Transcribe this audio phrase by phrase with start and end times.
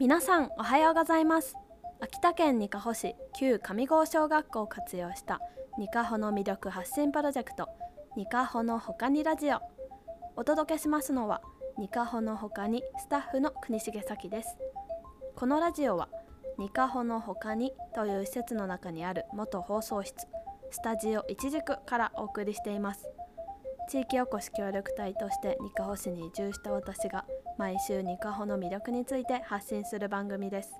[0.00, 1.54] 皆さんおはようございます。
[2.00, 5.38] 秋田県にかほ市旧上郷小学校を活用した
[5.78, 7.68] にかほの魅力発信プロジェクト
[8.16, 9.58] にかほのほかにラジオ。
[10.36, 11.42] お届けしますのは
[11.78, 14.56] にかほのほかにスタッフの国重咲です。
[15.36, 16.08] このラジオは
[16.58, 20.26] にかほのほかにという施設の中にある元放送室
[20.70, 23.08] スタジオ一軸からお送りしています。
[23.88, 27.26] 地域おこし協力隊としてにかほ市に移住した私が
[27.56, 30.72] 毎週にかほの魅力について発信する番組です。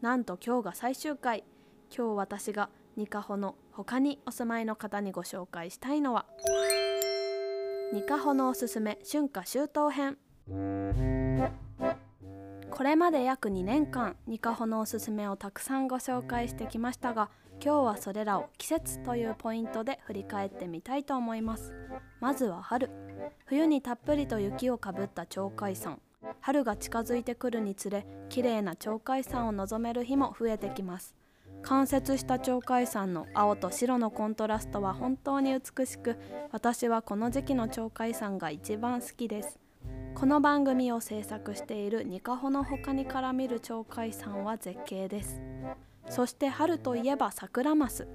[0.00, 1.44] なんと今日が最終回。
[1.94, 6.26] 今日私がにかほの他にお住まいの方にご紹介したいのは。
[7.92, 10.18] にかほのおすすめ春夏秋冬編。
[12.70, 17.28] これまで約2年間にかほのおすすめをたくさんご紹介してきましたが
[17.62, 21.74] 今日はそれらを季節というポイントで振り返ってみたいと思います。
[22.18, 22.90] まずは春。
[23.44, 26.00] 冬にたっぷりと雪をかぶった鳥海山。
[26.40, 31.14] 春が近づいてくるにつれ綺麗な鳥海山を望める日も増えてきます。
[31.62, 36.16] 冠雪した鳥海山の青と白のコントラストは本当に美しく
[36.52, 39.58] 私はこの時期の鳥海山が一番好きです。
[40.14, 45.42] この番組を制作しているニカホの他にから見る鳥海山は絶景です。
[46.10, 48.08] そして春といえば桜マス。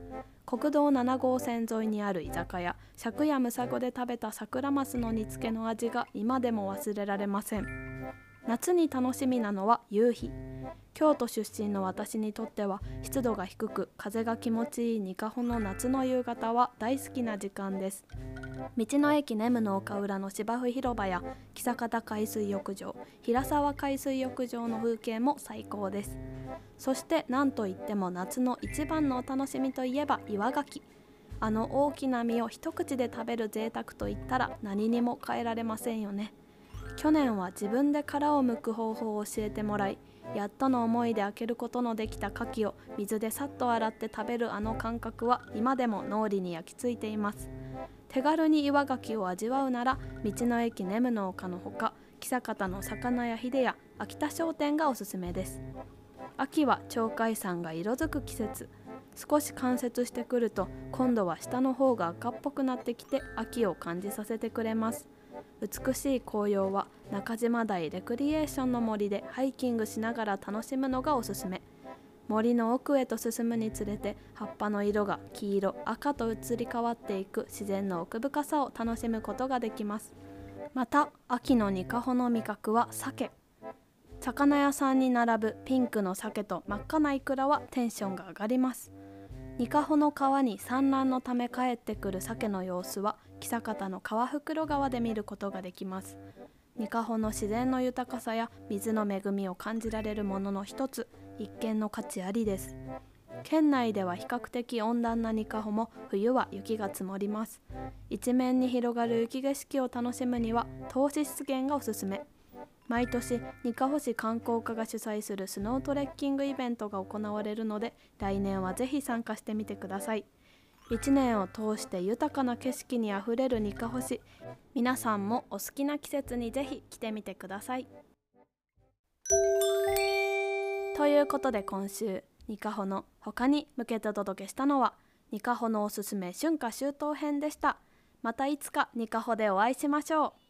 [0.46, 8.14] 国道7号線沿いにある居酒屋借家むさごで食べた桜マスの煮付けの味が今でも忘れられません。
[8.48, 10.32] 夏に楽しみなのは夕日。
[10.94, 18.04] 京都出身の私にとっては湿度が低く風が気持ちいいニカホの夏の夕方は大好きな時間です。
[18.78, 26.18] 道の駅ネムの丘裏の芝生広場や久方海水浴場平沢海水浴場の風景も最高です。
[26.78, 30.82] そして何といっても夏の一番のお楽しみといえば岩牡蠣
[31.40, 36.34] あの大きな実を一口で食べる贅沢といったら何にも変えられませんよね。
[36.96, 39.98] 去年は自分で殻を剥く方法を教えてもらい
[40.34, 47.50] やっとの思いで開けることのできた牡蠣を水でさっと洗って食べるあの感覚は今でも脳裏に焼き付いています。
[48.08, 55.62] 手軽に岩牡蠣を味わうなら道の駅ネムの丘のほか久方の魚屋秀や秋田商店がおすすめです。
[56.38, 58.70] 秋は鳥海山が色づく季節。
[59.16, 65.08] 少し冠雪してくると今度は下の方が赤っぽくなってきて秋を感じさせてくれます。
[65.62, 71.62] 美しい紅葉は中島台レクリエーションの森でハイキングしながら楽しむのがおすすめ。
[72.28, 80.14] 森の奥へと進むにつれて葉っぱの色が黄色赤と移り変わっていく自然の奥深さを楽しむことができます。
[80.74, 83.32] また秋のニカホの味覚は鮭。
[84.26, 88.92] 魚屋さんに並ぶピンクの鮭と真っ赤なイクラはテンションが上がります。
[89.60, 96.18] ニカホの川に産卵のため帰ってくる鮭の様子は久方の川袋川で見ることができます。
[96.76, 102.76] ニカホの自然の豊かさや水の恵みを感じられるものの一つ一見の価値ありです。
[103.44, 107.62] 県内では比較的温暖なニカホも冬は雪が積もります。
[108.10, 112.26] 一面に広がる雪景色を楽しむには投資湿原がおすすめ。
[112.88, 120.26] 毎年にかほ市観光課が主催するスノートレッキングイベントが行われるので来年はぜひ参加してみてください。
[120.92, 124.22] 1年を通して豊かな景色にあふれるにかほ市
[124.76, 127.88] 皆さんもお好きな季節にぜひ来てみてください。
[130.96, 134.94] ということで今週にかほの他に向けてお届けしたのは
[135.32, 137.78] にかほのおすすめ春夏秋冬編でした。
[138.22, 140.45] またいつかにかほでお会いしましょう。